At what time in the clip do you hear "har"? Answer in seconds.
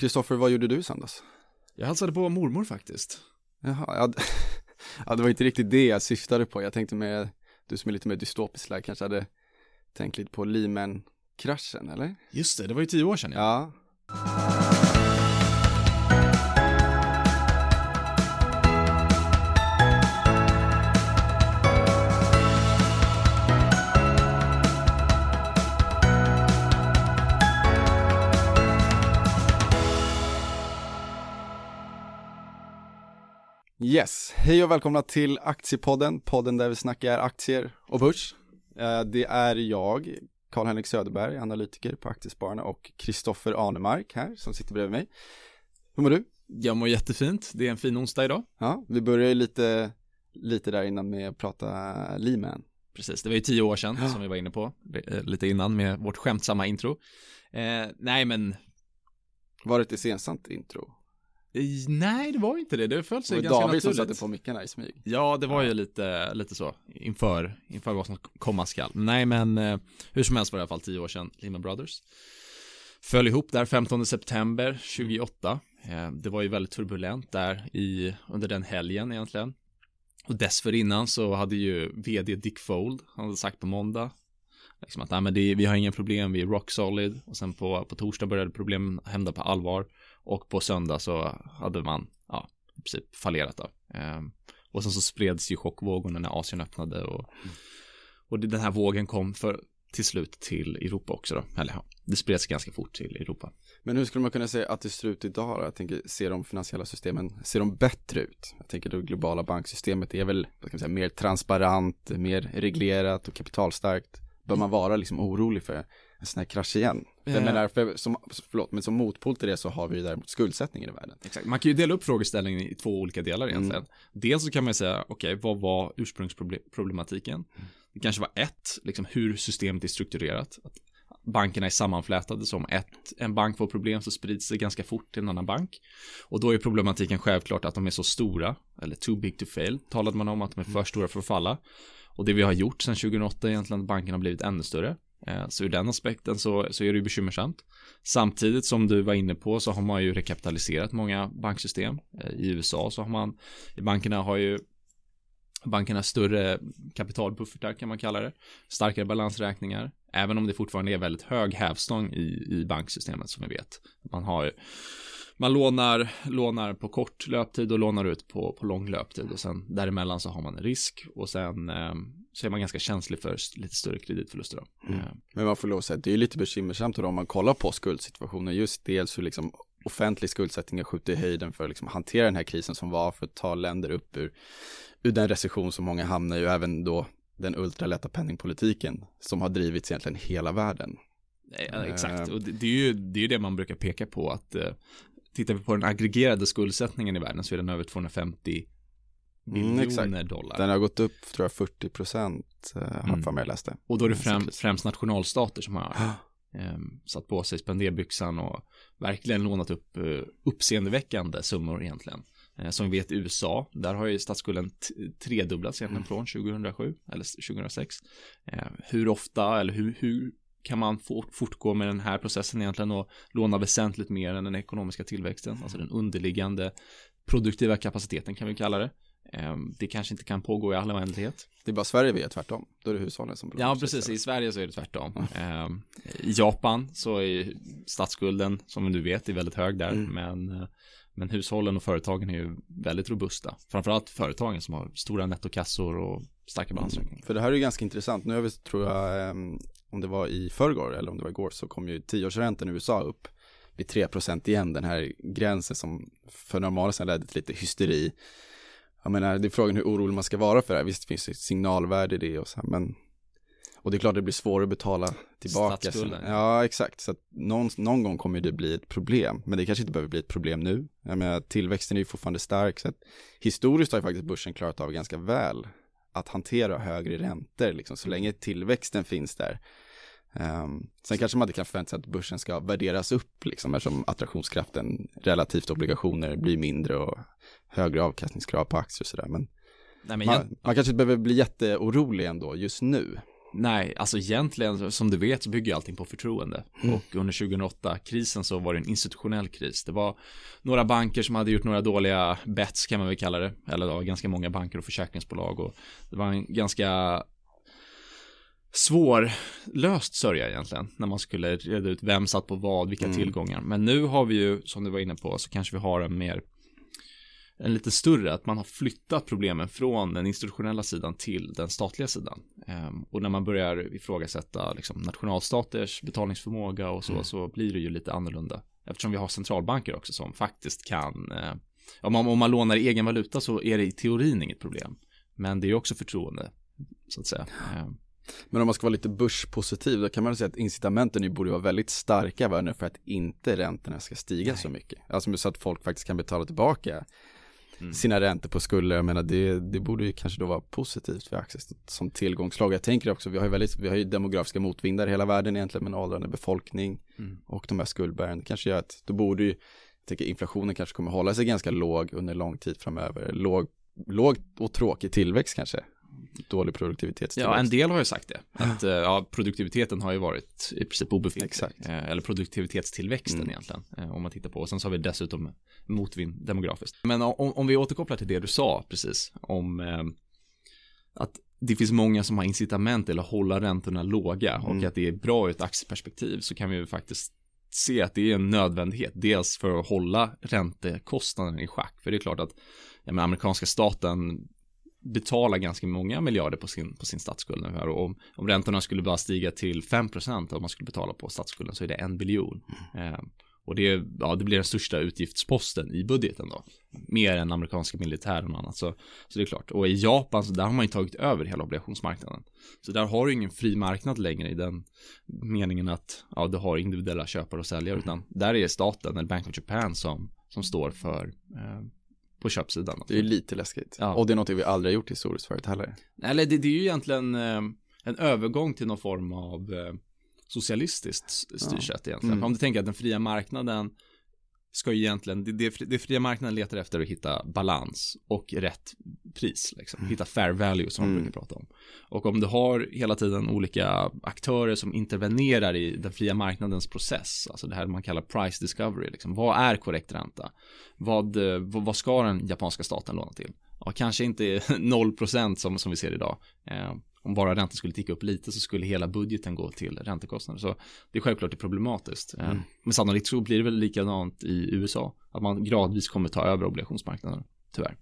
85.64-85.74, 119.68-119.88, 142.42-142.52, 144.14-144.20, 149.72-149.82, 153.02-153.08, 154.22-154.36, 164.24-164.52, 170.30-170.42, 180.78-180.84, 189.40-189.48, 200.70-200.78, 202.82-203.08, 205.76-205.96, 213.94-214.06, 244.74-244.90, 248.34-248.40, 273.92-273.98, 314.02-314.24, 315.80-316.00, 318.56-318.64, 329.16-329.28, 353.38-353.44, 353.88-353.96, 367.90-367.98, 370.02-370.12, 374.88-374.92, 382.38-382.44, 410.64-410.72, 413.06-413.26, 416.58-416.76, 424.92-424.94, 442.46-442.88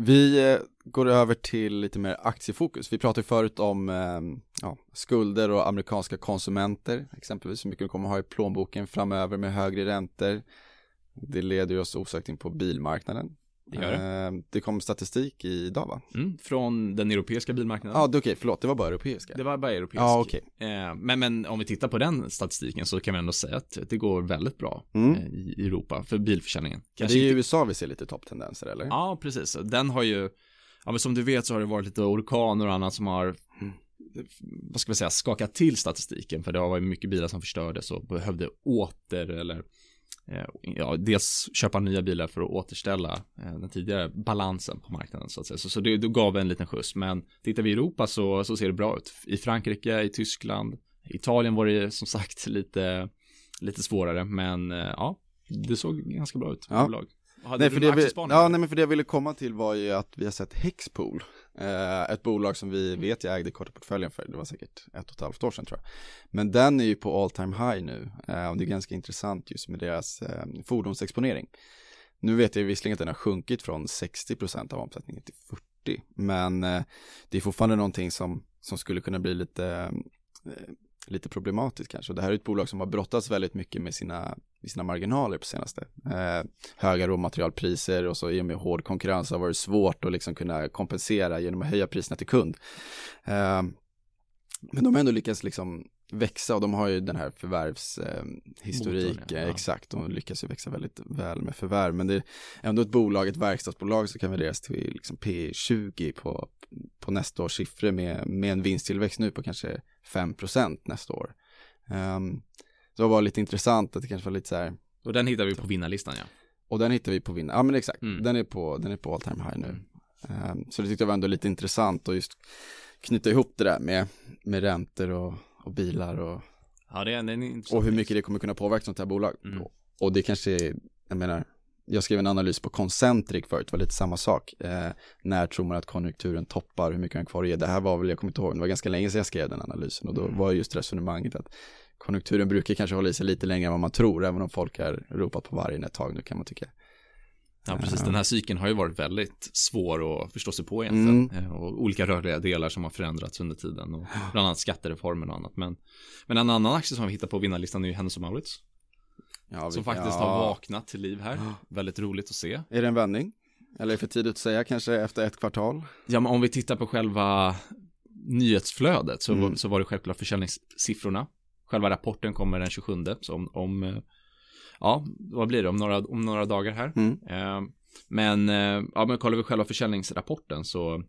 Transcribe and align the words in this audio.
Vi 0.00 0.52
eh, 0.52 0.58
går 0.84 1.08
över 1.08 1.34
till 1.34 1.80
lite 1.80 1.98
mer 1.98 2.16
aktiefokus. 2.22 2.92
Vi 2.92 2.98
pratade 2.98 3.26
förut 3.26 3.58
om 3.58 3.88
eh, 3.88 4.20
ja, 4.62 4.76
skulder 4.92 5.50
och 5.50 5.68
amerikanska 5.68 6.16
konsumenter, 6.16 7.06
exempelvis 7.16 7.64
hur 7.64 7.70
mycket 7.70 7.84
de 7.84 7.88
kommer 7.88 8.08
ha 8.08 8.18
i 8.18 8.22
plånboken 8.22 8.86
framöver 8.86 9.36
med 9.36 9.54
högre 9.54 9.86
räntor. 9.86 10.42
Det 11.22 11.42
leder 11.42 11.78
oss 11.78 11.94
osökt 11.94 12.28
in 12.28 12.36
på 12.36 12.50
bilmarknaden. 12.50 13.36
Det 13.70 13.76
gör 13.76 13.92
det. 13.92 14.36
Eh, 14.36 14.44
det 14.50 14.60
kom 14.60 14.80
statistik 14.80 15.44
idag 15.44 15.86
va? 15.86 16.00
Mm, 16.14 16.38
från 16.38 16.96
den 16.96 17.10
europeiska 17.10 17.52
bilmarknaden. 17.52 17.96
Ja, 17.96 18.04
ah, 18.04 18.08
okej, 18.08 18.18
okay, 18.18 18.34
förlåt, 18.34 18.60
det 18.60 18.68
var 18.68 18.74
bara 18.74 18.88
europeiska. 18.88 19.34
Det 19.36 19.42
var 19.42 19.58
bara 19.58 19.72
europeisk. 19.72 20.02
Ah, 20.02 20.20
okay. 20.20 20.40
Eh, 20.58 20.94
men, 20.94 21.18
men 21.18 21.46
om 21.46 21.58
vi 21.58 21.64
tittar 21.64 21.88
på 21.88 21.98
den 21.98 22.30
statistiken 22.30 22.86
så 22.86 23.00
kan 23.00 23.14
vi 23.14 23.18
ändå 23.18 23.32
säga 23.32 23.56
att 23.56 23.78
det 23.88 23.96
går 23.96 24.22
väldigt 24.22 24.58
bra 24.58 24.84
mm. 24.92 25.14
Eh, 25.14 25.26
i 25.26 25.66
Europa 25.66 26.02
för 26.02 26.18
bilförsäljningen. 26.18 26.82
Kanske 26.94 27.18
det 27.18 27.24
är 27.24 27.32
i 27.32 27.34
USA 27.34 27.64
vi 27.64 27.74
ser 27.74 27.86
lite 27.86 28.06
topptendenser 28.06 28.66
eller? 28.66 28.84
Ja, 28.84 29.18
precis. 29.22 29.56
Den 29.64 29.90
har 29.90 30.02
ju, 30.02 30.30
ja 30.84 30.92
men 30.92 30.98
som 30.98 31.14
du 31.14 31.22
vet 31.22 31.46
så 31.46 31.54
har 31.54 31.60
det 31.60 31.66
varit 31.66 31.86
lite 31.86 32.02
orkaner 32.02 32.66
och 32.66 32.72
annat 32.72 32.94
som 32.94 33.06
har 33.06 33.24
mm. 33.60 33.72
vad 34.62 34.80
ska 34.80 34.92
vi 34.92 34.96
säga, 34.96 35.10
skakat 35.10 35.54
till 35.54 35.76
statistiken 35.76 36.42
för 36.42 36.52
det 36.52 36.58
har 36.58 36.68
varit 36.68 36.84
mycket 36.84 37.10
bilar 37.10 37.28
som 37.28 37.40
förstördes 37.40 37.90
och 37.90 38.06
behövde 38.06 38.48
åter 38.64 39.30
eller 39.30 39.62
ja, 40.62 40.96
dels 40.96 41.48
köpa 41.52 41.80
nya 41.80 42.02
bilar 42.02 42.26
för 42.26 42.40
att 42.40 42.50
återställa 42.50 43.22
eh, 43.42 43.58
den 43.58 43.68
tidigare 43.68 44.08
balansen 44.08 44.80
på 44.80 44.92
marknaden 44.92 45.28
så 45.28 45.40
att 45.40 45.46
säga. 45.46 45.58
Så, 45.58 45.70
så 45.70 45.80
det, 45.80 45.96
det 45.96 46.08
gav 46.08 46.36
en 46.36 46.48
liten 46.48 46.66
skjuts. 46.66 46.94
Men 46.94 47.22
tittar 47.44 47.62
vi 47.62 47.70
i 47.70 47.72
Europa 47.72 48.06
så, 48.06 48.44
så 48.44 48.56
ser 48.56 48.66
det 48.66 48.72
bra 48.72 48.96
ut. 48.96 49.12
I 49.26 49.36
Frankrike, 49.36 50.02
i 50.02 50.08
Tyskland, 50.08 50.74
Italien 51.04 51.54
var 51.54 51.66
det 51.66 51.90
som 51.90 52.06
sagt 52.06 52.46
lite, 52.46 53.08
lite 53.60 53.82
svårare. 53.82 54.24
Men 54.24 54.72
eh, 54.72 54.78
ja, 54.78 55.18
det 55.48 55.76
såg 55.76 55.98
ganska 55.98 56.38
bra 56.38 56.52
ut. 56.52 56.66
Ja. 56.70 57.02
Nej 57.58 57.70
för, 57.70 57.80
det 57.80 57.92
vi, 57.92 58.08
ja, 58.16 58.48
nej 58.48 58.60
men 58.60 58.68
för 58.68 58.76
det 58.76 58.82
jag 58.82 58.86
ville 58.86 59.04
komma 59.04 59.34
till 59.34 59.54
var 59.54 59.74
ju 59.74 59.90
att 59.90 60.12
vi 60.16 60.24
har 60.24 60.32
sett 60.32 60.54
Hexpool 60.54 61.16
eh, 61.16 61.24
Ett 62.08 62.22
bolag 62.22 62.56
som 62.56 62.70
vi 62.70 62.96
vet 62.96 63.24
jag 63.24 63.36
ägde 63.36 63.50
korta 63.50 63.72
portföljen 63.72 64.10
för, 64.10 64.26
det 64.28 64.36
var 64.36 64.44
säkert 64.44 64.84
ett 64.92 65.10
och 65.10 65.12
ett 65.12 65.20
halvt 65.20 65.44
år 65.44 65.50
sedan 65.50 65.64
tror 65.64 65.80
jag. 65.82 65.90
Men 66.30 66.52
den 66.52 66.80
är 66.80 66.84
ju 66.84 66.94
på 66.94 67.22
all 67.22 67.30
time 67.30 67.56
high 67.56 67.84
nu 67.84 68.10
eh, 68.28 68.50
och 68.50 68.56
det 68.56 68.64
är 68.64 68.66
ganska 68.66 68.94
intressant 68.94 69.50
just 69.50 69.68
med 69.68 69.78
deras 69.78 70.22
eh, 70.22 70.44
fordonsexponering. 70.64 71.46
Nu 72.20 72.36
vet 72.36 72.56
jag 72.56 72.64
visserligen 72.64 72.94
att 72.94 72.98
den 72.98 73.08
har 73.08 73.14
sjunkit 73.14 73.62
från 73.62 73.86
60% 73.86 74.74
av 74.74 74.80
omsättningen 74.80 75.22
till 75.22 75.34
40 75.84 76.02
Men 76.14 76.64
eh, 76.64 76.82
det 77.28 77.36
är 77.36 77.40
fortfarande 77.40 77.76
någonting 77.76 78.10
som, 78.10 78.44
som 78.60 78.78
skulle 78.78 79.00
kunna 79.00 79.18
bli 79.18 79.34
lite 79.34 79.90
eh, 80.46 80.52
lite 81.06 81.28
problematiskt 81.28 81.90
kanske. 81.90 82.12
Det 82.12 82.22
här 82.22 82.30
är 82.30 82.34
ett 82.34 82.44
bolag 82.44 82.68
som 82.68 82.80
har 82.80 82.86
brottats 82.86 83.30
väldigt 83.30 83.54
mycket 83.54 83.82
med 83.82 83.94
sina, 83.94 84.38
med 84.60 84.70
sina 84.70 84.82
marginaler 84.82 85.38
på 85.38 85.44
senaste. 85.44 85.84
Eh, 86.06 86.42
höga 86.76 87.08
råmaterialpriser 87.08 88.06
och 88.06 88.16
så 88.16 88.30
i 88.30 88.40
och 88.40 88.46
med 88.46 88.56
hård 88.56 88.84
konkurrens 88.84 89.30
har 89.30 89.38
varit 89.38 89.56
svårt 89.56 90.04
att 90.04 90.12
liksom 90.12 90.34
kunna 90.34 90.68
kompensera 90.68 91.40
genom 91.40 91.62
att 91.62 91.68
höja 91.68 91.86
priserna 91.86 92.16
till 92.16 92.26
kund. 92.26 92.56
Eh, 93.24 93.62
men 94.60 94.84
de 94.84 94.94
har 94.94 95.00
ändå 95.00 95.12
lyckats 95.12 95.42
liksom 95.42 95.84
växa 96.12 96.54
och 96.54 96.60
de 96.60 96.74
har 96.74 96.88
ju 96.88 97.00
den 97.00 97.16
här 97.16 97.30
förvärvshistoriken, 97.30 99.38
eh, 99.38 99.42
ja. 99.42 99.48
exakt, 99.48 99.90
de 99.90 100.10
lyckas 100.10 100.44
ju 100.44 100.48
växa 100.48 100.70
väldigt 100.70 101.00
väl 101.06 101.42
med 101.42 101.56
förvärv, 101.56 101.94
men 101.94 102.06
det 102.06 102.14
är 102.14 102.22
ändå 102.62 102.82
ett 102.82 102.90
bolag, 102.90 103.28
ett 103.28 103.36
verkstadsbolag 103.36 104.08
som 104.08 104.18
kan 104.18 104.30
värderas 104.30 104.60
till 104.60 104.92
liksom 104.92 105.16
P20 105.16 106.12
på, 106.12 106.48
på 107.00 107.10
nästa 107.10 107.42
års 107.42 107.56
siffror 107.56 107.90
med, 107.90 108.26
med 108.26 108.52
en 108.52 108.62
vinsttillväxt 108.62 109.18
nu 109.18 109.30
på 109.30 109.42
kanske 109.42 109.80
5% 110.12 110.78
nästa 110.84 111.12
år. 111.12 111.34
Um, 111.90 112.42
så 112.98 113.02
det 113.02 113.08
var 113.08 113.22
lite 113.22 113.40
intressant 113.40 113.96
att 113.96 114.02
det 114.02 114.08
kanske 114.08 114.24
var 114.24 114.32
lite 114.32 114.48
så 114.48 114.56
här 114.56 114.72
Och 115.04 115.12
den 115.12 115.26
hittar 115.26 115.44
vi 115.44 115.54
på 115.54 115.66
vinnarlistan 115.66 116.14
ja. 116.18 116.24
Och 116.68 116.78
den 116.78 116.90
hittar 116.90 117.12
vi 117.12 117.20
på 117.20 117.32
vinna, 117.32 117.52
ja 117.52 117.62
men 117.62 117.74
exakt, 117.74 118.02
Mm. 118.02 118.22
den 118.22 118.36
är 118.36 118.44
på, 118.44 118.78
den 118.78 118.92
är 118.92 118.96
på 118.96 119.14
all 119.14 119.20
time 119.20 119.42
high 119.44 119.58
nu. 119.58 119.76
Ehm, 120.28 120.64
så 120.70 120.82
det 120.82 120.88
tyckte 120.88 121.02
jag 121.02 121.06
var 121.06 121.14
ändå 121.14 121.26
lite 121.26 121.48
intressant 121.48 122.08
och 122.08 122.14
just 122.14 122.32
knyta 123.00 123.30
ihop 123.30 123.52
det 123.56 123.64
där 123.64 123.78
med, 123.80 124.06
med 124.44 124.60
räntor 124.62 125.10
och, 125.10 125.34
och 125.64 125.72
bilar 125.72 126.16
och, 126.20 126.40
Ja, 126.92 127.04
det 127.04 127.12
är, 127.14 127.22
det 127.22 127.32
är 127.32 127.74
och 127.74 127.84
hur 127.84 127.92
mycket 127.92 128.16
det 128.16 128.22
kommer 128.22 128.38
kunna 128.38 128.54
påverka 128.54 128.84
sånt 128.84 128.98
här 128.98 129.06
bolag. 129.06 129.34
Mm. 129.44 129.62
Och 130.00 130.12
det 130.12 130.22
kanske, 130.22 130.50
är- 130.50 130.74
jag 131.08 131.16
menar, 131.18 131.44
jag 131.84 132.04
skrev 132.04 132.18
en 132.18 132.26
analys 132.26 132.60
på 132.60 132.70
Concentric 132.70 133.46
förut, 133.48 133.66
det 133.66 133.72
var 133.72 133.78
lite 133.78 133.94
samma 133.94 134.16
sak. 134.16 134.54
Eh, 134.60 134.88
när 135.22 135.46
tror 135.46 135.64
man 135.66 135.76
att 135.76 135.86
konjunkturen 135.86 136.44
toppar, 136.46 136.92
hur 136.92 136.98
mycket 136.98 137.14
har 137.14 137.18
den 137.18 137.26
kvar 137.26 137.42
att 137.42 137.48
ge? 137.48 137.56
Det 137.56 137.66
här 137.66 137.80
var 137.80 137.96
väl, 137.98 138.08
jag 138.08 138.18
kommer 138.18 138.30
inte 138.30 138.40
ihåg, 138.40 138.54
det 138.54 138.60
var 138.60 138.66
ganska 138.66 138.88
länge 138.88 139.10
sedan 139.10 139.18
jag 139.18 139.26
skrev 139.26 139.48
den 139.48 139.62
analysen 139.62 140.08
och 140.08 140.14
då 140.14 140.22
Mm. 140.24 140.36
var 140.38 140.52
just 140.52 140.76
resonemanget 140.76 141.34
att 141.34 141.54
konjunkturen 141.98 142.48
brukar 142.48 142.74
kanske 142.74 142.96
hålla 142.96 143.08
i 143.08 143.14
sig 143.14 143.26
lite 143.26 143.46
längre 143.46 143.66
än 143.66 143.70
vad 143.72 143.80
man 143.80 143.90
tror, 143.90 144.24
även 144.24 144.42
om 144.42 144.50
folk 144.50 144.78
har 144.78 145.06
ropat 145.10 145.44
på 145.44 145.56
vargen 145.56 145.84
ett 145.84 145.92
tag 145.94 146.14
nu 146.14 146.22
kan 146.22 146.36
man 146.38 146.44
tycka. 146.44 146.66
Ja, 147.66 147.78
precis. 147.80 148.00
Den 148.00 148.14
här 148.14 148.22
cykeln 148.22 148.58
har 148.58 148.68
ju 148.68 148.74
varit 148.74 148.98
väldigt 148.98 149.50
svår 149.52 150.22
att 150.24 150.32
förstå 150.32 150.52
sig 150.52 150.64
på 150.64 150.84
egentligen. 150.84 151.30
Eh, 151.44 151.52
Och 151.56 151.82
olika 151.82 152.06
rörliga 152.06 152.38
delar 152.38 152.68
som 152.68 152.82
har 152.84 152.90
förändrats 152.90 153.40
under 153.40 153.56
tiden. 153.56 153.94
Och 153.94 154.06
bland 154.32 154.46
annat 154.46 154.58
skattereformen 154.58 155.30
och 155.30 155.36
annat. 155.36 155.56
Men, 155.56 155.76
men 156.26 156.36
en 156.36 156.50
annan 156.50 156.74
aktie 156.74 156.96
som 156.96 157.06
vi 157.06 157.12
hittar 157.12 157.26
på 157.26 157.38
vinnarlistan 157.38 157.84
är 157.84 157.88
ju 157.88 157.94
Hennes 157.94 158.18
Mauritz. 158.18 158.56
Ja, 159.50 159.70
Som 159.70 159.84
faktiskt 159.84 160.16
ja. 160.20 160.24
har 160.28 160.38
vaknat 160.40 160.86
till 160.86 161.00
liv 161.00 161.20
här. 161.20 161.38
Väldigt 161.68 161.98
roligt 161.98 162.24
att 162.30 162.34
se. 162.36 162.60
Är 162.70 162.82
det 162.82 162.88
en 162.88 162.94
vändning? 162.94 163.32
Eller 163.78 163.92
är 163.92 163.96
det 163.96 163.98
för 164.00 164.06
tidigt 164.06 164.30
att 164.30 164.38
säga 164.38 164.64
kanske 164.64 164.94
efter 164.94 165.26
ett 165.26 165.36
kvartal? 165.36 165.82
Ja, 166.06 166.20
men 166.20 166.32
om 166.32 166.40
vi 166.40 166.48
tittar 166.48 166.76
på 166.76 166.86
själva 166.86 167.56
nyhetsflödet 168.26 169.22
så, 169.22 169.32
Mm. 169.32 169.56
så 169.56 169.68
var 169.68 169.78
det 169.78 169.84
självklart 169.84 170.16
försäljningssiffrorna. 170.16 171.26
Själva 171.70 171.90
rapporten 171.90 172.34
kommer 172.34 172.58
den 172.58 172.70
27, 172.70 173.04
så 173.20 173.34
om, 173.34 173.48
om 173.52 173.82
eh, 173.82 173.96
ja, 174.80 175.04
vad 175.18 175.48
blir 175.48 175.62
det, 175.62 175.68
om 175.68 175.76
några, 175.76 175.98
om 175.98 176.20
några 176.20 176.44
dagar 176.44 176.72
här. 176.72 176.92
Mm. 176.96 177.18
Eh, 177.28 177.70
men, 178.08 178.48
eh, 178.48 178.88
ja, 178.94 179.04
men 179.06 179.18
kollar 179.18 179.36
vi 179.36 179.42
själva 179.42 179.64
försäljningsrapporten 179.64 180.64
så, 180.64 181.02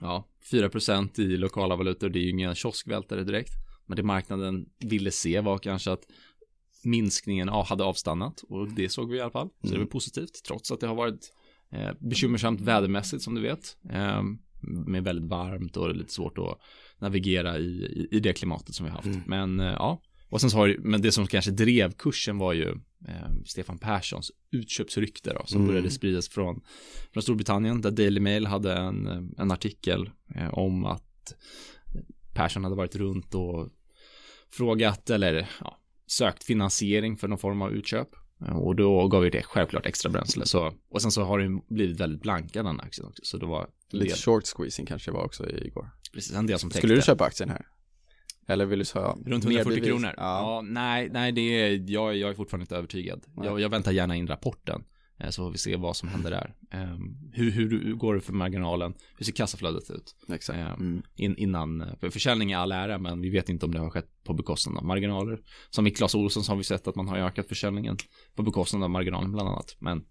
ja, 0.00 0.28
4% 0.52 1.20
i 1.20 1.36
lokala 1.36 1.76
valutor, 1.76 2.08
det 2.08 2.18
är 2.18 2.22
ju 2.22 2.30
ingen 2.30 2.54
kioskvältare 2.54 3.24
direkt. 3.24 3.52
Men 3.86 3.96
det 3.96 4.02
marknaden 4.02 4.66
ville 4.78 5.10
se 5.10 5.40
var 5.40 5.58
kanske 5.58 5.92
att 5.92 6.02
minskningen 6.84 7.48
ja, 7.48 7.62
hade 7.68 7.84
avstannat 7.84 8.42
och 8.48 8.68
det 8.68 8.88
såg 8.88 9.10
vi 9.10 9.18
i 9.18 9.20
alla 9.20 9.30
fall. 9.30 9.48
Så 9.48 9.66
det 9.66 9.68
Mm. 9.74 9.80
var 9.80 9.90
positivt, 9.90 10.42
trots 10.46 10.72
att 10.72 10.80
det 10.80 10.86
har 10.86 10.94
varit 10.94 11.32
eh, 11.70 11.90
bekymmersamt 12.00 12.60
vädermässigt 12.60 13.22
som 13.22 13.34
du 13.34 13.40
vet. 13.40 13.76
Eh, 13.90 14.22
med 14.86 15.04
väldigt 15.04 15.30
varmt 15.30 15.76
och 15.76 15.94
lite 15.94 16.12
svårt 16.12 16.38
att 16.38 16.58
navigera 17.00 17.58
i, 17.58 17.62
i, 17.62 18.08
i 18.16 18.20
det 18.20 18.32
klimatet 18.32 18.74
som 18.74 18.84
vi 18.86 18.90
har 18.90 18.96
haft. 18.96 19.06
Mm. 19.06 19.22
Men 19.26 19.60
eh, 19.60 19.66
ja, 19.78 20.02
och 20.28 20.40
sen 20.40 20.50
så 20.50 20.56
har 20.56 20.76
men 20.78 21.02
det 21.02 21.12
som 21.12 21.26
kanske 21.26 21.50
drev 21.50 21.92
kursen 21.92 22.38
var 22.38 22.52
ju 22.52 22.68
eh, 23.08 23.30
Stefan 23.46 23.78
Perssons 23.78 24.30
utköpsrykte 24.50 25.32
då, 25.34 25.42
som 25.46 25.56
Mm. 25.60 25.68
började 25.68 25.90
spridas 25.90 26.28
från, 26.28 26.60
från 27.12 27.22
Storbritannien, 27.22 27.80
där 27.80 27.90
Daily 27.90 28.20
Mail 28.20 28.46
hade 28.46 28.72
en, 28.74 29.06
eh, 29.06 29.22
en 29.42 29.50
artikel 29.50 30.10
eh, 30.34 30.48
om 30.54 30.84
att 30.84 31.34
Persson 32.34 32.64
hade 32.64 32.76
varit 32.76 32.96
runt 32.96 33.34
och 33.34 33.68
frågat 34.50 35.10
eller 35.10 35.48
ja, 35.60 35.78
sökt 36.06 36.44
finansiering 36.44 37.16
för 37.16 37.28
någon 37.28 37.38
form 37.38 37.62
av 37.62 37.72
utköp. 37.72 38.08
Eh, 38.46 38.56
Och 38.56 38.76
då 38.76 39.08
gav 39.08 39.24
ju 39.24 39.30
det 39.30 39.42
självklart 39.42 39.86
extra 39.86 40.10
bränsle. 40.10 40.46
Så, 40.46 40.72
och 40.90 41.02
sen 41.02 41.10
så 41.10 41.22
har 41.24 41.38
det 41.38 41.60
blivit 41.68 42.00
väldigt 42.00 42.22
blanka 42.22 42.62
den 42.62 42.80
aktien 42.80 43.06
också. 43.08 43.22
Så 43.24 43.36
det 43.36 43.46
var 43.46 43.68
Lite 43.90 44.16
short 44.16 44.46
squeezing 44.46 44.86
kanske 44.86 45.10
var 45.10 45.24
också 45.24 45.50
igår. 45.50 45.90
Precis, 46.16 46.36
en 46.36 46.46
del 46.46 46.58
som 46.58 46.70
täckte. 46.70 46.78
Skulle 46.80 46.94
du 46.94 47.02
köpa 47.02 47.24
aktien 47.24 47.50
här? 47.50 47.66
Eller 48.48 48.64
vill 48.66 48.78
du 48.78 48.84
ha 49.00 49.12
Runt 49.26 49.26
mer 49.44 49.52
140 49.52 49.64
bevis? 49.64 49.88
kronor? 49.88 50.14
Ja. 50.16 50.22
Ja. 50.40 50.60
nej, 50.64 51.08
nej, 51.12 51.32
det 51.32 51.40
är, 51.40 51.90
jag, 51.90 52.16
jag 52.16 52.30
är 52.30 52.34
fortfarande 52.34 52.62
inte 52.62 52.76
övertygad. 52.76 53.24
Jag, 53.36 53.60
jag 53.60 53.68
väntar 53.68 53.92
gärna 53.92 54.16
in 54.16 54.26
rapporten. 54.26 54.84
eh, 55.18 55.28
Så 55.30 55.42
får 55.44 55.50
vi 55.50 55.58
se 55.58 55.76
vad 55.76 55.96
som 55.96 56.08
händer 56.08 56.30
där. 56.30 56.54
Ehm, 56.70 57.16
hur, 57.32 57.50
hur, 57.50 57.70
hur 57.84 57.94
går 57.94 58.14
det 58.14 58.20
för 58.20 58.32
marginalen? 58.32 58.94
Hur 59.18 59.24
ser 59.24 59.32
kassaflödet 59.32 59.90
ut? 59.90 60.14
Exakt. 60.28 60.58
Ja. 60.58 60.74
Mm. 60.74 61.02
In, 61.16 61.36
innan, 61.36 61.84
för 62.00 62.10
försäljning 62.10 62.52
är 62.52 62.56
all 62.58 62.72
ära, 62.72 62.98
men 62.98 63.20
vi 63.20 63.30
vet 63.30 63.48
inte 63.48 63.66
om 63.66 63.72
det 63.72 63.78
har 63.78 63.90
skett 63.90 64.10
på 64.24 64.34
bekostnad 64.34 64.76
av 64.76 64.84
marginaler. 64.84 65.38
Som 65.70 65.86
i 65.86 65.90
Clas 65.90 66.14
Ohlson 66.14 66.44
så 66.44 66.52
har 66.52 66.56
vi 66.56 66.64
sett 66.64 66.88
att 66.88 66.96
man 66.96 67.08
har 67.08 67.18
ökat 67.18 67.48
försäljningen 67.48 67.96
på 68.34 68.42
bekostnad 68.42 68.82
av 68.82 68.90
marginalen 68.90 69.32
bland 69.32 69.48
annat. 69.48 69.76
Men 69.78 70.04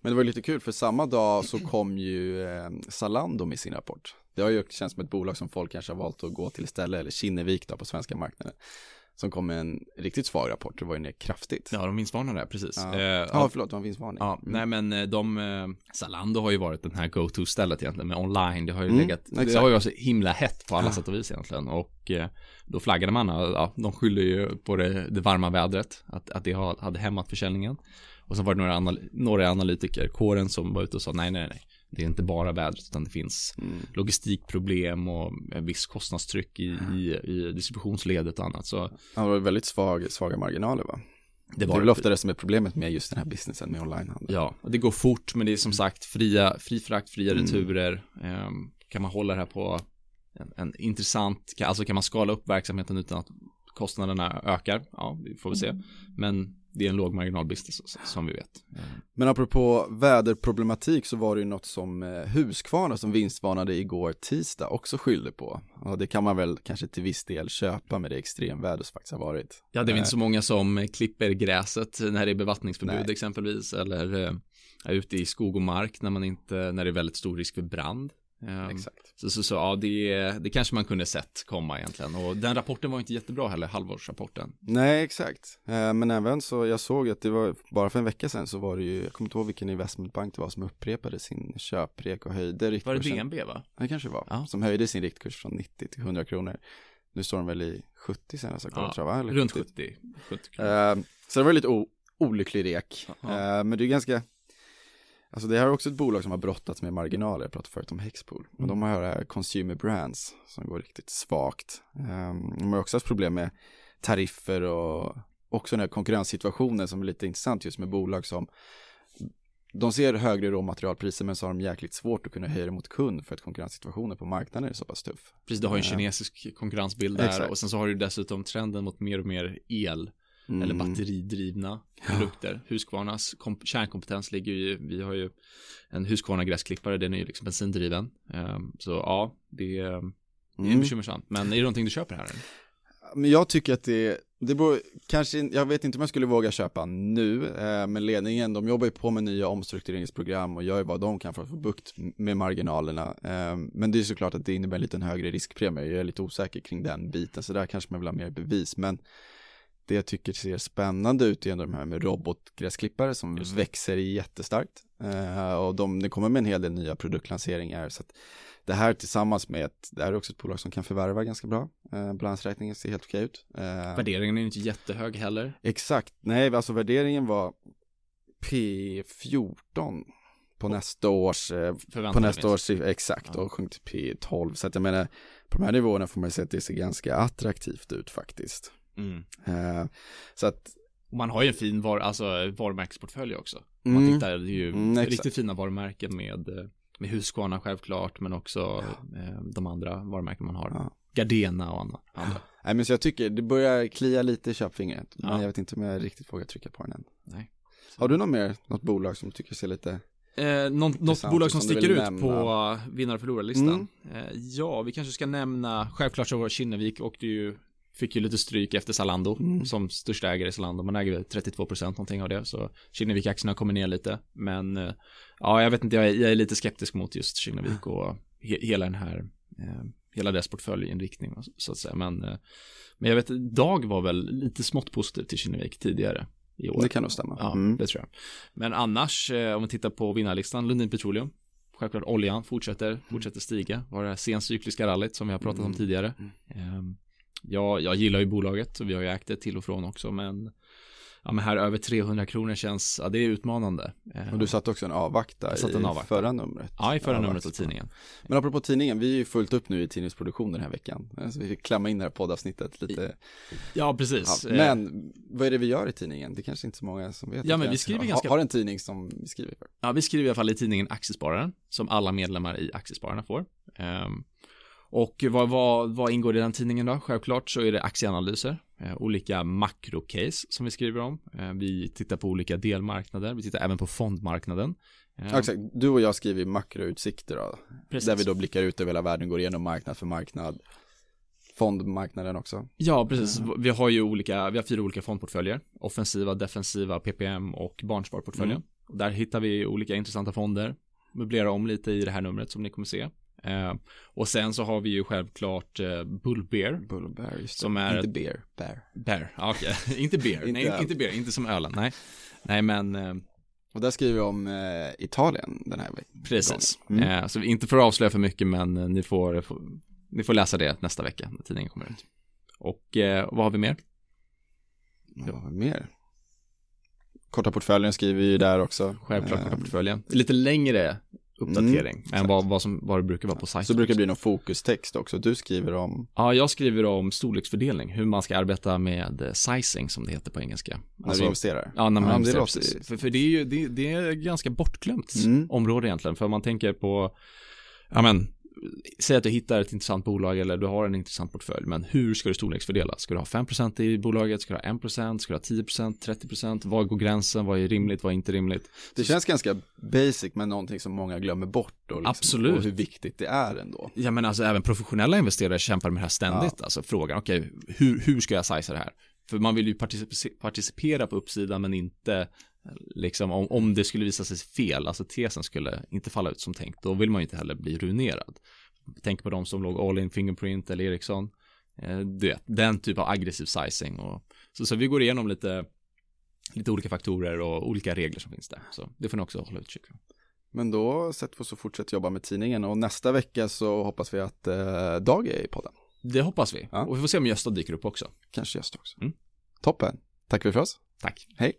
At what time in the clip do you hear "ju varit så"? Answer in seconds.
19.68-19.90